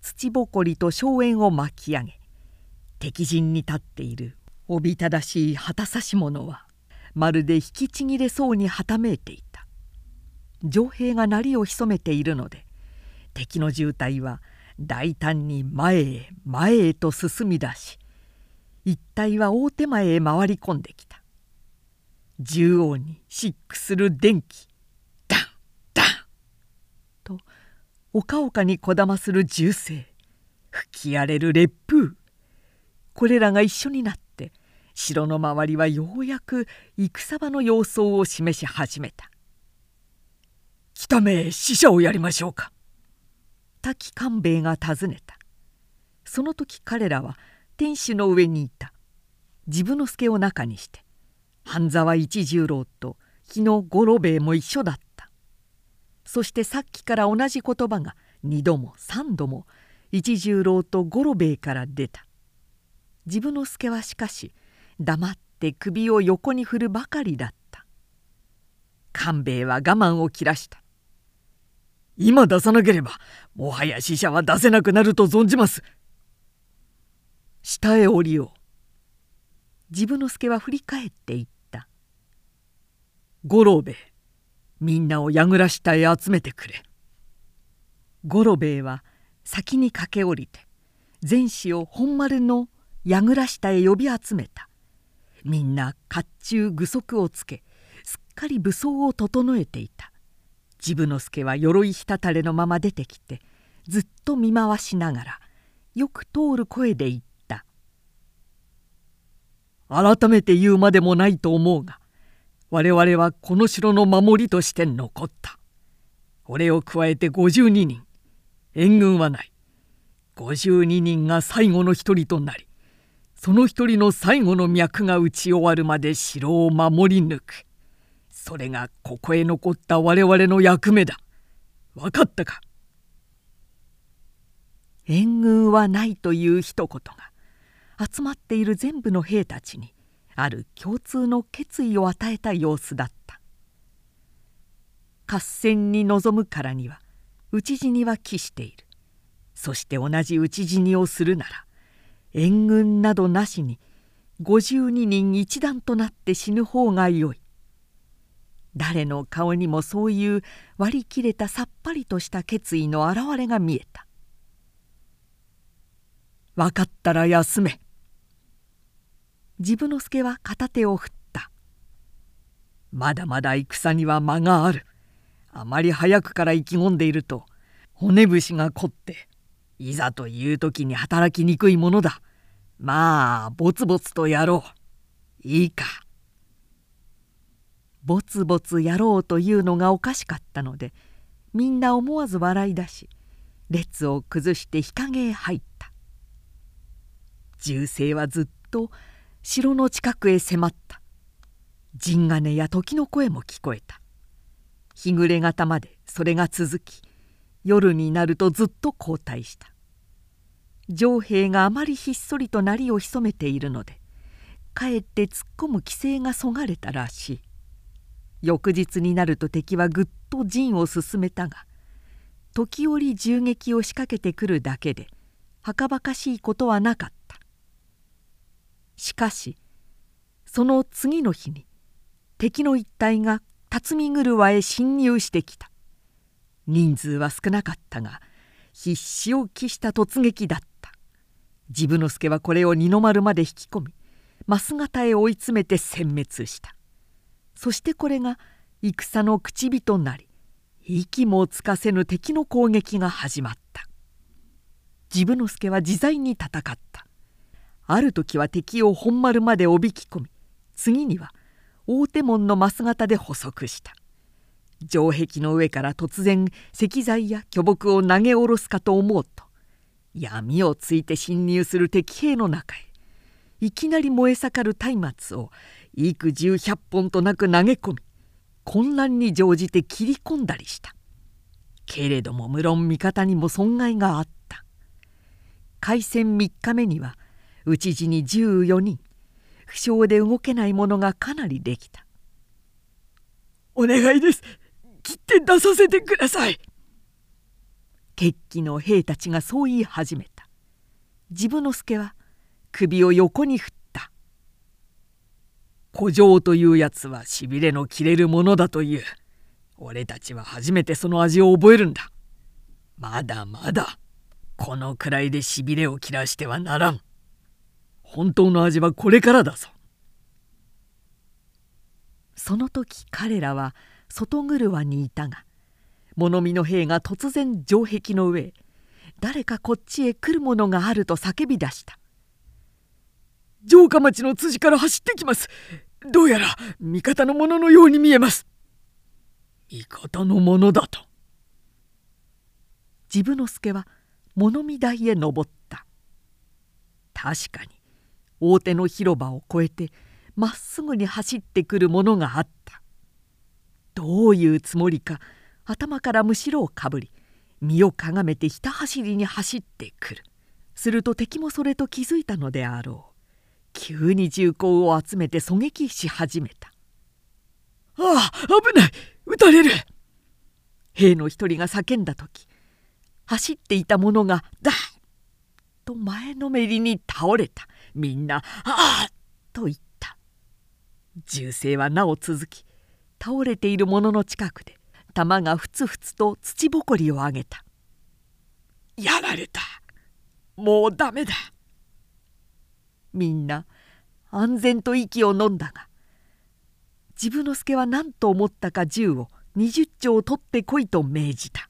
[0.00, 2.20] 土ぼこりと荘園を巻き上げ
[2.98, 4.36] 敵陣に立っている
[4.68, 6.66] おびただしい旗差し者は
[7.14, 9.66] まるで引きちぎれそうにはためいていた。
[10.70, 12.64] 城兵が鳴りを潜めているので
[13.34, 14.40] 敵の渋滞は
[14.78, 17.98] 大胆に前へ前へと進み出し
[18.84, 21.20] 一帯は大手前へ回り込んできた。
[22.38, 24.68] 縦横にシックする電気
[25.28, 25.40] ダン
[25.94, 26.06] ダン
[27.22, 27.38] と
[28.14, 30.06] おかおかにこだまする銃声。
[30.70, 32.10] 吹き荒れる烈風。
[33.14, 34.52] これらが一緒になって
[34.92, 36.66] 城の周りはようやく
[36.98, 39.30] 戦場の様相を示し始めた
[40.92, 42.72] 「北目死者をやりましょうか」
[43.80, 45.38] 滝官兵衛が尋ねた。
[46.26, 47.38] その時彼らは
[47.78, 48.92] 天守の上にいた。
[49.70, 51.02] 治部之助を中にして
[51.64, 55.11] 半沢一十郎と日野五郎兵衛も一緒だった。
[56.32, 59.66] そしてさっきから同じ言葉が二度も三度も
[60.12, 62.24] 一十郎と五郎兵衛から出た。
[63.28, 64.54] 治部之助はしかし
[64.98, 67.84] 黙って首を横に振るばかりだった。
[69.12, 70.82] 官兵衛は我慢を切らした。
[72.16, 73.10] 今出さなければ
[73.54, 75.82] もはや死者は出せなくなると存じます。
[77.60, 78.54] 下へ降りよ
[79.90, 79.94] う。
[79.94, 81.86] 治部之助は振り返って言った。
[83.44, 84.11] 五郎兵衛。
[84.82, 86.82] みんなを櫓下へ集めてくれ。
[88.26, 89.04] 五郎兵衛は
[89.44, 90.66] 先に駆け下りて
[91.28, 92.68] 前子を本丸の
[93.04, 94.68] 櫓下へ呼び集めた。
[95.44, 97.62] みんな甲冑具足をつけ
[98.02, 100.10] すっかり武装を整えていた。
[100.80, 103.40] 治部之助は鎧ひたたれのまま出てきて
[103.86, 105.40] ずっと見回しながら
[105.94, 107.64] よく通る声で言った
[109.88, 112.00] 「改めて言うまでもないと思うが
[112.72, 115.58] 我々はこの城の守りとして残った。
[116.46, 118.02] 俺を加えて52人。
[118.74, 119.52] 援軍はない。
[120.36, 122.66] 52人が最後の一人となり
[123.34, 127.66] その一人の最後の脈が打ち終わるまで城を守り抜く。
[128.30, 131.18] それがここへ残った我々の役目だ。
[131.94, 132.62] 分かったか？
[135.04, 137.00] 援軍はないという一言
[137.98, 139.92] が集まっている全部の兵たちに
[140.34, 143.40] ある共通の決意を与えた様子だった。
[145.26, 147.00] 合戦に臨むからには
[147.52, 148.86] 討ち死には期している。
[149.54, 151.64] そして同じ討ち死にをするなら
[152.32, 153.78] 援軍などなしに
[154.42, 157.40] 52人一団となって死ぬ方がよい。
[158.74, 160.42] 誰の顔にもそういう
[160.78, 164.06] 割り切れたさっぱりとした決意の表れが見えた
[166.56, 167.80] 「分かったら休め」
[169.62, 171.50] 治部之助は片手を振った
[172.92, 174.86] 「まだまだ戦には間がある。
[175.50, 177.44] あまり早くから意気込んでいると
[177.92, 179.28] 骨節が凝って
[179.78, 182.22] いざという時に働きにくいものだ。
[182.78, 184.64] まあぼつぼつとやろ
[185.44, 185.48] う。
[185.48, 185.84] いいか」
[188.04, 190.92] ぼつぼつやろうというのがおかしかったので
[191.54, 193.08] みんな思わず笑い出し
[193.70, 195.92] 列を崩して日陰へ入った。
[197.60, 198.90] 銃声はずっと
[199.44, 201.00] 城の近くへ迫った。
[201.96, 204.00] 陣金や時の声も聞こえた。
[204.94, 207.02] 日暮れ方までそれが続き
[207.64, 209.72] 夜になるとずっと後退した。
[210.94, 214.00] 城兵があまりひっそりと鳴りを潜めているので
[214.74, 217.40] かえって突っ込む規制がそがれたらしい。
[218.42, 221.66] 翌日になると敵はぐっと陣を進めたが
[222.54, 225.08] 時折銃撃を仕掛けてくるだけで
[225.62, 227.21] はかばかしいことはなかった。
[228.96, 229.56] しかし
[230.46, 231.66] その次の日に
[232.38, 235.70] 敵の一帯が辰巳車へ侵入してきた。
[236.66, 238.20] 人数は少なかったが
[238.72, 240.92] 必死を期した突撃だった。
[241.72, 243.94] 治部之助はこれを二の丸まで引き込み
[244.46, 246.74] 増形へ追い詰めて殲滅した。
[247.54, 248.38] そしてこれが
[248.82, 250.28] 戦の口火となり
[250.84, 253.88] 息もつかせぬ敵の攻撃が始まった。
[255.08, 257.06] 治部之助は自在に戦った。
[257.86, 260.26] ある時は敵を本丸までおびき込み
[260.74, 261.32] 次には
[261.86, 263.92] 大手門の増形で捕捉した。
[264.88, 269.44] 城壁の上から突然石材や巨木を投げ下ろすかと思うと
[270.14, 272.78] 闇をついて侵入する敵兵の中へ
[273.60, 275.50] いきなり燃え盛る松明を
[275.94, 277.98] 幾十百本となく投げ込み
[278.64, 280.94] 混乱に乗じて切り込んだりした。
[281.86, 284.64] けれども無論味方にも損害があった。
[285.80, 287.16] 開戦3日目には
[287.64, 288.98] 討ち死に14人。
[289.72, 292.04] 負傷で動けない者がかなりできた
[293.74, 294.42] 「お願いです。
[295.02, 296.60] 切って出させてください」
[298.14, 300.46] 決起の兵たちがそう言い始めた。
[301.34, 302.14] 治部之助は
[302.70, 304.12] 首を横に振った
[305.96, 309.02] 「古城というやつはしびれの切れるものだという。
[309.78, 312.12] 俺たちは初めてその味を覚えるんだ。
[312.98, 313.98] まだまだ
[314.56, 317.00] このくらいでしびれを切らしてはならん。
[318.14, 319.68] 本当の味はこれからだぞ」
[322.36, 323.74] その時彼らは
[324.10, 325.46] 外車にいたが
[326.16, 328.54] 物見の兵が突然城壁の上へ
[329.20, 331.98] 誰かこっちへ来るものがあると叫び出した
[333.66, 335.48] 「城下町の辻から走ってきます。
[336.10, 338.46] どうやら味方のもののように見えます」
[339.70, 341.00] 味方のものだと。
[343.08, 343.86] 治部之助は
[344.34, 345.86] 物見台へ登った。
[347.14, 347.81] 確かに
[348.44, 349.92] 大手の広場を越えて
[350.34, 352.82] まっすぐに走ってくるものがあった。
[353.94, 355.20] どういうつもりか
[355.64, 357.12] 頭からむしろをかぶり
[357.60, 360.24] 身をかがめてひた走りに走ってくる。
[360.74, 363.12] すると敵もそれと気づいたのであろう。
[363.74, 366.72] 急に銃口を集めて狙撃し始めた
[367.96, 368.90] 「ああ危ない！
[369.24, 369.70] 撃たれる!」
[370.92, 372.46] 兵の一人が叫んだ時
[373.24, 374.72] 走っていた者が「だ!」
[375.86, 377.66] と前のめりに倒れた。
[377.94, 379.08] みんな「ああ!」
[379.52, 380.16] と言った。
[381.26, 382.64] 銃声はなお続き
[383.22, 384.78] 倒れている者のの近くで
[385.12, 387.64] 玉がふつふつと土ぼこりを上げた
[388.96, 389.60] 「やられた。
[390.56, 391.34] もうダメだ」
[393.12, 393.66] みんな
[394.30, 395.88] 「安全と息を飲んだが
[397.14, 401.68] 治部之助は何と思ったか銃を20丁取ってこいと命じた。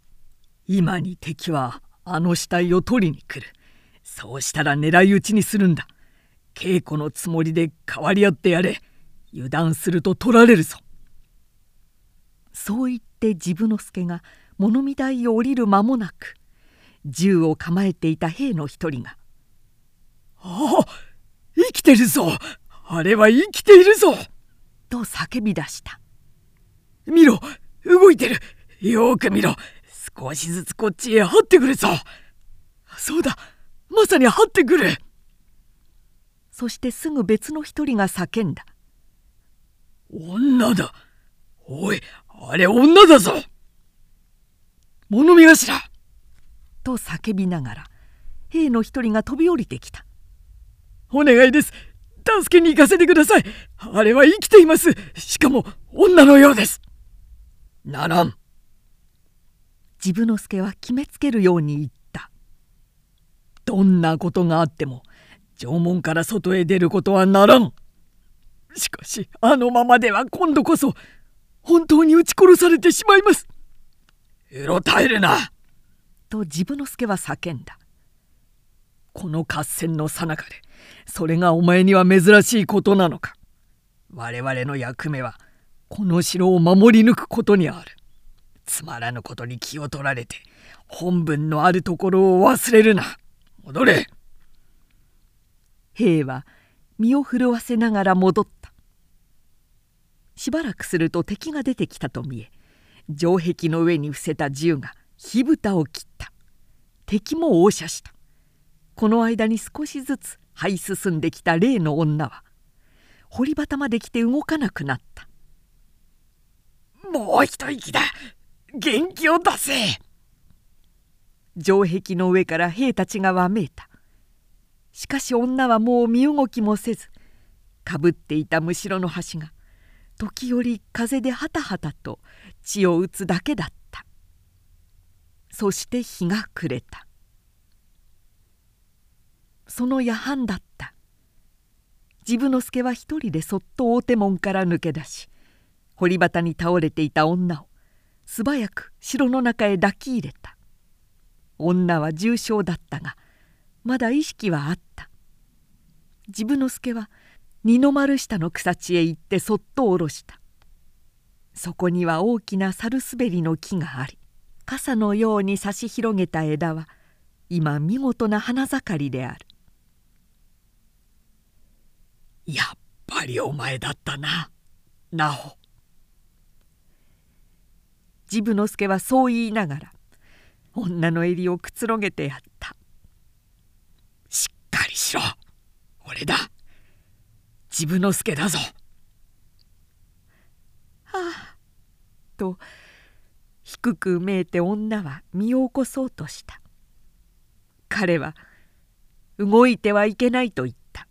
[0.69, 3.53] 今に敵はあの死体を取りに来る。
[4.05, 5.87] そうしたら狙い撃ちにするんだ。
[6.55, 8.81] 稽古のつもりで代わり合ってやれ。
[9.33, 10.79] 油断すると取られるぞ。
[12.53, 14.23] そう言って治部之助が
[14.59, 16.35] 物見台を降りる間もなく
[17.07, 19.17] 銃を構えていた兵の一人が
[20.39, 20.87] 「ああ
[21.57, 22.37] 生きてるぞ。
[22.87, 24.15] あれは生きているぞ!」
[24.91, 25.99] と叫び出した
[27.07, 27.41] 「見ろ
[27.85, 28.39] 動いてる。
[28.81, 29.57] よく見ろ。
[30.17, 31.89] 少しずつこっちへ張ってくるぞ。
[32.99, 33.37] そうだ
[33.89, 34.91] まさに張ってくる!」
[36.63, 38.65] そしてすぐ別の一人が叫んだ
[40.15, 40.95] 「女だ。
[41.67, 43.33] おいあれ女だぞ。
[45.09, 45.73] 物見頭!」
[46.85, 47.87] と叫びながら
[48.49, 50.07] 兵の一人が飛び降りてきた
[51.11, 51.73] 「お願いです。
[52.43, 53.45] 助けに行かせてください。
[53.79, 54.95] あれは生きています。
[55.17, 56.81] しかも女のようです。
[57.85, 58.37] ならん。
[59.99, 62.31] 治部之助は決めつけるように言った。
[63.65, 65.03] どんなことがあっても
[65.63, 67.73] 城門から外へ出ることはならん。
[68.75, 70.93] しかしあのままでは今度こそ
[71.61, 73.47] 本当に撃ち殺されてしまいます。
[74.51, 75.53] うろたえるな。
[76.29, 77.79] と治部之助は叫んだ。
[79.13, 80.57] この合戦のさなかで
[81.07, 83.35] それがお前には珍しいことなのか。
[84.13, 85.39] 我々の役目は
[85.89, 87.97] この城を守り抜くことにある。
[88.67, 90.39] つまらぬことに気を取られて
[90.89, 93.17] 本分のあるところを忘れるな。
[93.63, 94.09] 戻れ
[95.93, 96.47] 兵は
[96.99, 98.73] 身を震わせながら戻った。
[100.35, 102.51] しばらくすると敵が出てきたと見え
[103.17, 106.33] 城壁の上に伏せた銃が火蓋を切った。
[107.07, 108.13] 敵も応射した。
[108.95, 112.45] この間に少しずつ這い進んできた例の女は
[113.29, 115.27] 堀端まで来て動かなくなった
[117.11, 118.01] もう一息だ。
[118.73, 119.73] 元気を出せ。
[121.61, 123.89] 城壁の上から兵たちがわめいた。
[124.93, 127.09] しかし女はもう身動きもせず
[127.85, 129.53] かぶっていたむしろの端が
[130.19, 132.21] 時折風でハタハタと
[132.63, 134.05] 血を打つだけだった。
[135.51, 137.07] そして日が暮れた。
[139.67, 140.95] その夜半だった。
[142.25, 145.29] 治部之助は一人でそっと大手門から抜け出し
[145.97, 147.67] 堀端に倒れていた女を
[148.27, 150.57] 素早く城の中へ抱き入れた。
[151.59, 153.17] 女は重傷だったが
[153.85, 155.11] まだ意識はあった。
[156.33, 157.11] 治部之助は
[157.65, 160.41] 二の丸下の草地へ行ってそっと下ろした。
[161.55, 164.19] そこには大きなサルスベリの木があり
[164.65, 166.89] 傘のように差し広げた枝は
[167.51, 169.47] 今見事な花盛りである。
[172.47, 174.51] やっぱりお前だったな
[175.13, 175.57] なお
[178.29, 179.93] 治部之助はそう言いながら
[180.75, 182.52] 女の襟をくつろげてやった。
[184.93, 185.23] りしろ
[186.05, 186.37] 俺だ。
[187.71, 188.59] 治部之助だぞ。
[191.05, 191.57] はあ。
[192.37, 192.59] と
[193.63, 196.61] 低くめいて女は身を起こそうとした。
[197.89, 198.35] 彼は
[199.39, 201.09] 動いてはいけないと言った。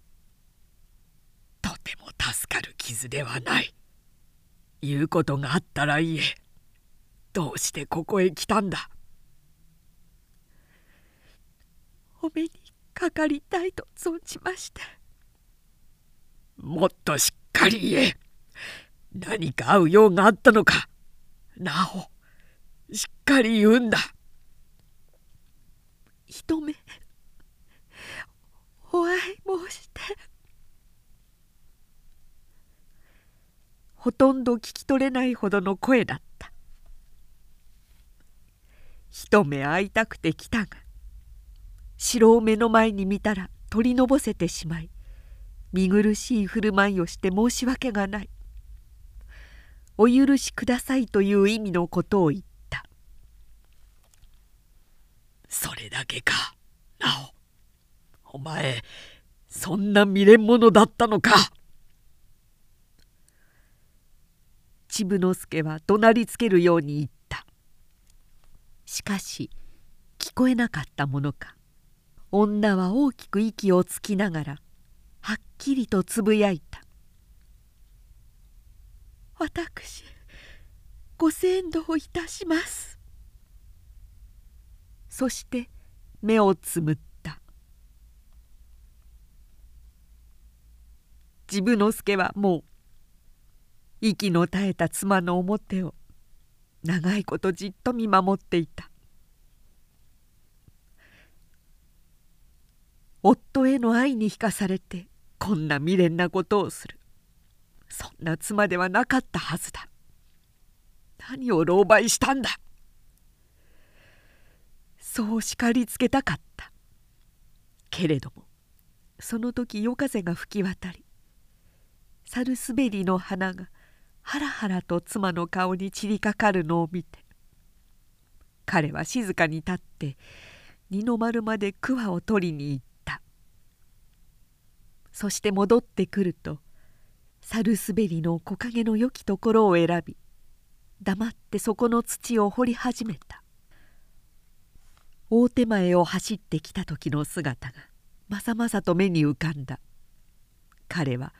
[1.61, 3.73] とても助かる傷ではない。
[4.81, 6.21] 言うことがあったら言え。
[7.33, 8.89] どうしてここへ来たんだ。
[12.21, 12.51] お目に
[13.01, 14.79] かかりたいと存じまして
[16.57, 18.15] もっとしっかり言え。
[19.11, 20.87] 何か会う用があったのか。
[21.57, 23.97] なおしっかり言うんだ。
[26.27, 26.75] 一目。
[28.93, 29.21] お会い
[29.67, 30.01] 申して。
[33.95, 36.53] ほとんど聞き取れないほどの声だった。
[39.09, 40.90] 一目会いたくて来たが
[42.03, 44.89] 城を目の前に見たら取りのぼせてしまい
[45.71, 48.29] 見苦しい振る舞いをして申し訳がない。
[49.99, 52.83] お許しくださいという意味のことを言った。
[55.47, 56.55] それだけか
[56.99, 57.31] な
[58.31, 58.37] お。
[58.37, 58.81] お前
[59.47, 61.35] そんな未練者だったのか。
[64.87, 67.45] 治部之助は怒鳴りつけるように言った。
[68.87, 69.51] しかし
[70.17, 71.55] 聞こえなかったものか。
[72.31, 74.61] 女は大きく息をつきながら
[75.19, 76.81] はっきりとつぶやいた
[79.37, 80.05] 「私
[81.17, 82.97] ご先導いたします」
[85.09, 85.69] そして
[86.21, 87.01] 目をつむった。
[91.47, 92.63] 治部之助はもう
[93.99, 95.93] 息の絶えた妻の表を
[96.83, 98.90] 長いことじっと見守っていた。
[103.23, 105.07] 夫への愛に引かされて
[105.37, 106.99] こんな未練なことをする。
[107.89, 109.87] そんな妻ではなかったはずだ。
[111.29, 112.49] 何を狼狽したんだ。
[114.97, 116.71] そう叱りつけたかった。
[117.91, 118.45] けれども
[119.19, 121.05] その時夜風が吹き渡り
[122.25, 123.69] サルスベリの花が
[124.23, 127.19] ハラハラと妻の顔に散りかかるのを見て
[128.65, 130.17] 彼は静かに立って
[130.89, 132.90] 二の丸まで桑を取りに行った。
[135.11, 136.59] そして戻ってくると
[137.41, 140.15] サルスベリの木陰の良きところを選び
[141.01, 143.43] 黙ってそこの土を掘り始めた。
[145.29, 147.73] 大手前を走ってきた時の姿が
[148.27, 149.79] まさまさと目に浮かんだ。
[150.87, 151.33] 彼は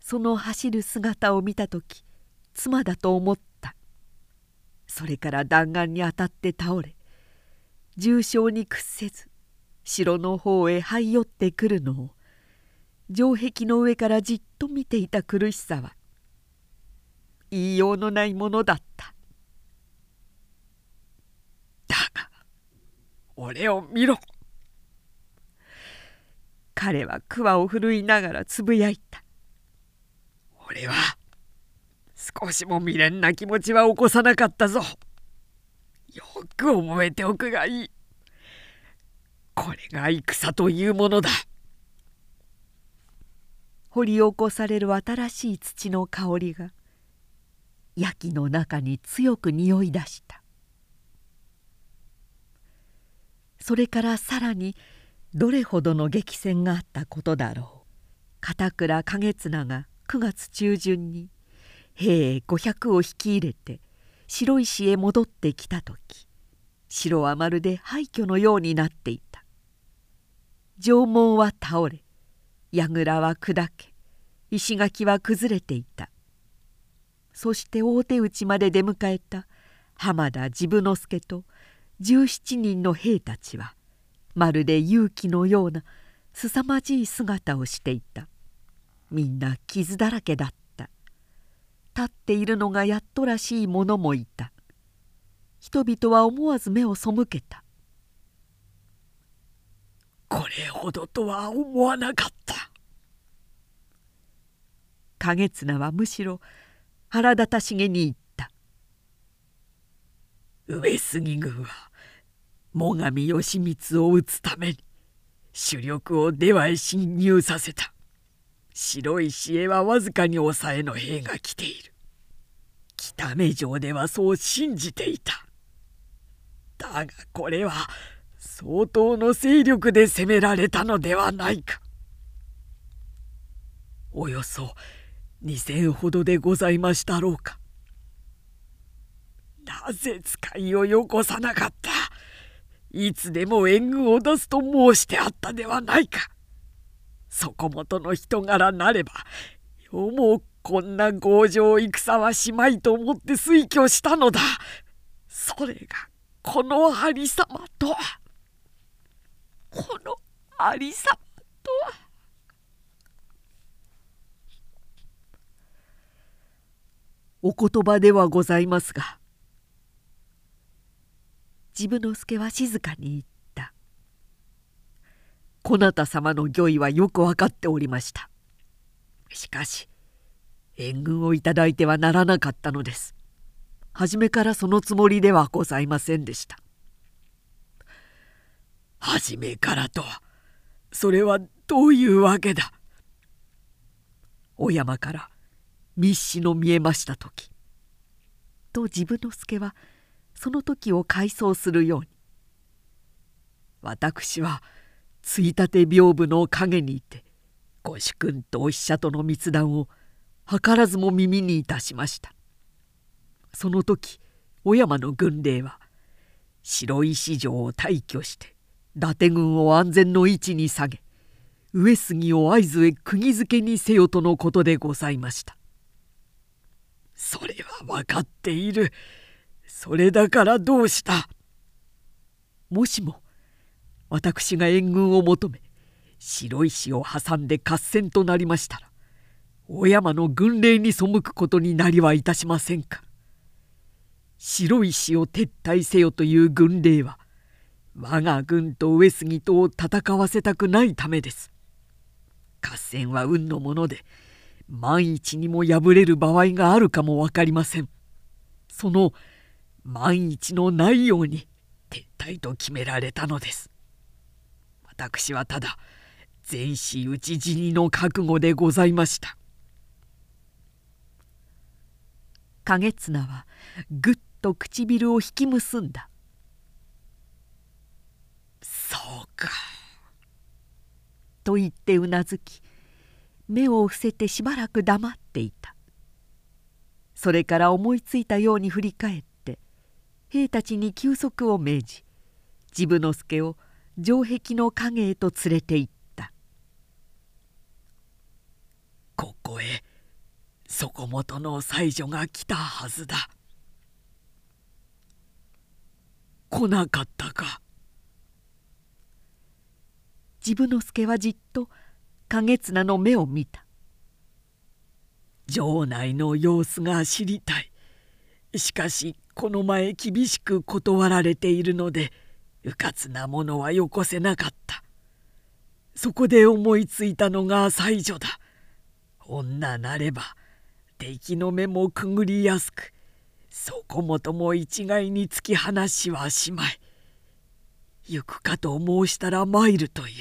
[0.00, 2.04] その走る姿を見た時
[2.54, 3.74] 妻だと思った。
[4.86, 6.96] それから弾丸に当たって倒れ
[7.96, 9.28] 重傷に屈せず
[9.84, 12.10] 城の方へ這い寄ってくるのを
[13.12, 15.94] 城壁の上からじっと見ていた苦しさは
[17.50, 19.12] 言いようのないものだった。
[21.88, 22.30] だが
[23.34, 24.18] 俺を見ろ。
[26.74, 29.24] 彼は桑を振るいながらつぶやいた。
[30.68, 30.94] 俺は
[32.14, 34.80] 少しも未練な気持ちは起こさなかったぞ。
[36.14, 36.24] よ
[36.56, 37.90] く覚えておくがいい。
[39.54, 41.28] これが戦というものだ。
[43.90, 46.70] 掘り起こされる新しい土の香りが
[47.96, 50.42] 焼きの中に強く匂い出した。
[53.60, 54.76] それからさらに
[55.34, 57.86] どれほどの激戦があったことだろう。
[58.40, 61.28] 片倉景綱が9月中旬に
[61.94, 63.80] 兵500を引き入れて
[64.28, 66.28] 白石へ戻ってきた時
[66.88, 69.44] 城はまるで廃墟のようになっていた。
[70.80, 72.04] 城門は倒れ
[72.72, 73.94] 櫓は砕け
[74.50, 76.10] 石垣は崩れていた。
[77.32, 79.46] そして大手打ちまで出迎えた
[79.94, 81.44] 浜田治部之助と
[82.00, 83.74] 17人の兵たちは
[84.34, 85.84] まるで勇気のような
[86.32, 88.28] 凄まじい姿をしていた。
[89.10, 90.88] みんな傷だらけだった。
[91.96, 94.52] 立っているのがやっとらしい者もいた。
[95.58, 97.64] 人々は思わず目を背けた。
[100.28, 102.39] これほどとは思わなかった。
[105.20, 106.40] 景綱はむしろ
[107.08, 108.50] 腹立たしげに言った。
[110.66, 111.90] 上杉軍は
[112.74, 114.78] 最上義満を討つために
[115.52, 117.92] 主力を出羽へ侵入させた。
[118.72, 121.92] 白い市へはわずかに抑えの兵が来ている。
[122.96, 125.44] 北目城ではそう信じていた。
[126.78, 127.72] だがこれは
[128.38, 131.80] 相当の勢力で攻められたのではないか。
[134.12, 134.74] およそ
[135.44, 137.58] 2,000ほどでございましたろうか。
[139.64, 141.90] なぜ使いをよこさなかった。
[142.92, 146.28] いつでも援軍を出すと申してあったではないか。
[147.28, 149.12] そこもとの人柄なれば
[149.92, 154.40] よもこんな強情戦はしまいと思って推挙したのだ。
[155.28, 156.08] それが
[156.42, 157.96] このありさまとは。
[159.70, 160.16] この
[160.58, 162.09] ありさまとは。
[167.42, 169.18] お言葉ではございますが
[171.72, 173.22] 治部之助は静かに言っ
[173.54, 173.72] た
[175.62, 178.28] 「こなた様の御意はよく分かっておりました。
[179.32, 179.88] しかし
[180.76, 183.14] 援軍をいただいてはならなかったのです。
[183.92, 186.58] 初めからそのつもりではございませんでした。
[188.98, 190.22] 初めからとは
[190.92, 192.72] それはどういうわけだ。
[194.56, 195.30] お山から
[196.00, 197.50] 密使の見えました時。
[198.72, 199.76] と治部之助は
[200.34, 202.06] その時を回想するように。
[203.82, 204.62] 私は
[205.20, 207.22] ついたて屏風の陰にいて
[207.82, 209.88] ご主君とお使者との密談を
[210.48, 212.32] 図らずも耳にいたしました。
[213.52, 214.20] その時
[214.64, 215.78] 小山の軍令は
[216.62, 218.54] 白石城を退去して
[218.96, 221.02] 伊達軍を安全の位置に下げ
[221.74, 225.59] 上杉を会津へ釘付けにせよとのことでございました。
[227.22, 227.54] それ
[227.84, 228.94] は分かっている。
[229.66, 231.28] それだからどうした？
[232.70, 233.20] もしも
[234.08, 235.60] 私が援軍を求め
[236.18, 238.90] 白石を挟んで合戦となりましたら
[239.68, 243.02] お山の軍令に背くことになりはいたしませんか？
[244.38, 247.18] 白石を撤退せよという軍令は
[247.94, 251.52] 我が軍と上杉とを戦わせたくないためです。
[252.62, 254.04] 合戦は運のもので
[254.70, 257.88] 万一にも敗れる場合があるかも分かりません。
[258.68, 259.12] その
[259.82, 261.48] 万一のないように
[261.90, 263.68] 撤退と決められたのです。
[264.86, 265.76] 私はただ
[266.44, 269.36] 全死討ち死にの覚悟でございました。
[272.64, 273.46] 景綱は
[273.90, 276.08] ぐっと唇を引き結んだ
[278.62, 279.48] 「そうか」
[281.42, 282.62] と言ってうなずき
[283.50, 285.74] 目を伏せてしばらく黙っていた。
[287.14, 289.58] それから思いついたように振り返って
[290.30, 292.04] 兵たちに休息を命じ
[292.72, 293.56] 治部之助を
[294.02, 296.32] 城壁の影へと連れて行った
[299.16, 299.84] 「ここへ
[300.66, 303.28] 底本の妻女が来たはずだ。
[306.48, 307.60] 来なかったか。
[310.40, 311.68] 治部之助はじっと
[312.30, 313.66] 景綱の目を見た。
[315.48, 317.72] 城内の様子が知りたい。
[318.56, 322.12] しかしこの前厳しく断られているので
[322.64, 324.84] うかつなものはよこせなかった。
[325.96, 328.28] そこで思いついたのが妻女だ。
[329.26, 330.22] 女なれば
[330.98, 332.92] 敵の目もくぐりやすく
[333.50, 336.80] そこもとも一概に突き放しはしまい。
[338.06, 340.14] 行くかと申したら参るという。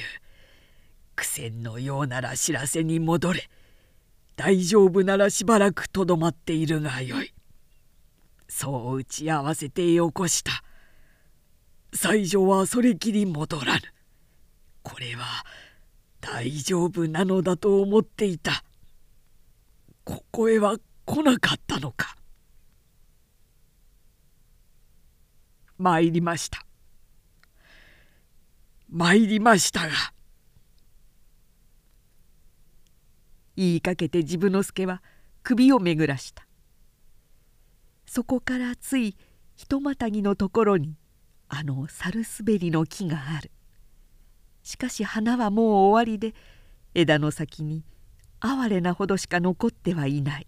[1.19, 3.49] 苦戦のようなら知らせに戻れ。
[4.37, 7.33] 大丈夫ならしばらくとどまっているがよい。
[8.47, 10.63] そう打ち合わせてよこした。
[11.91, 13.81] 妻女はそれきり戻らぬ。
[14.81, 15.25] これは
[16.21, 18.63] 大丈夫なのだと思っていた。
[20.05, 22.15] ここへは来なかったのか。
[25.77, 26.65] 参りました。
[28.89, 30.13] 参りましたが
[33.59, 35.03] 言いかけて治部之助は
[35.43, 36.47] 首を巡らした。
[38.05, 39.17] そこからつい
[39.57, 40.95] 一またぎのところに
[41.49, 43.51] あの猿滑りの木がある。
[44.63, 46.33] しかし花はもう終わりで
[46.93, 47.83] 枝の先に
[48.39, 50.47] 哀れなほどしか残ってはいない。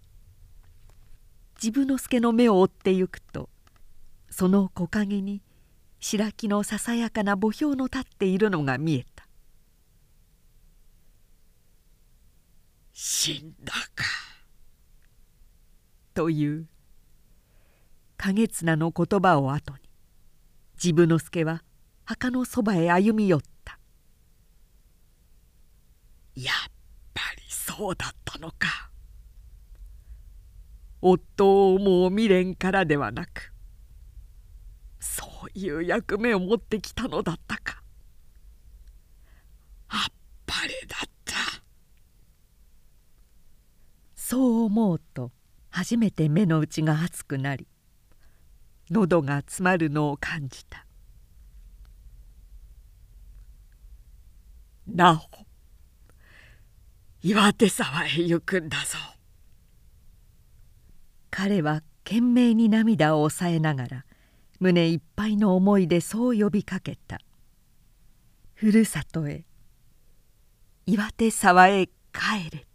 [1.58, 3.50] 治部之助の目を追ってゆくと
[4.30, 5.42] その木陰に
[6.00, 9.11] 白木のささやかな墓標の立っているのが見えた
[12.92, 14.04] 「死んだか」
[16.14, 16.68] という
[18.18, 19.80] 景綱の言葉を後に
[20.76, 21.64] 治部之助は
[22.04, 23.78] 墓のそばへ歩み寄った
[26.34, 26.54] 「やっ
[27.14, 28.90] ぱりそうだったのか」
[31.00, 33.52] 夫を思う未練からではなく
[35.00, 37.82] そういう役目を持ってきたのだったか。
[39.88, 40.12] あっ
[40.46, 41.34] ぱれだった
[44.32, 45.30] そう思うと
[45.68, 47.68] 初めて目の内が熱くなり
[48.90, 50.86] 喉が詰まるのを感じた。
[54.86, 55.44] なお
[57.20, 58.96] 岩手沢へ行くんだぞ。
[61.30, 64.06] 彼は懸命に涙を抑えながら
[64.60, 67.18] 胸いっぱいの思いでそう呼びかけた
[68.56, 69.44] 「ふるさとへ
[70.86, 72.66] 岩手沢へ帰れ」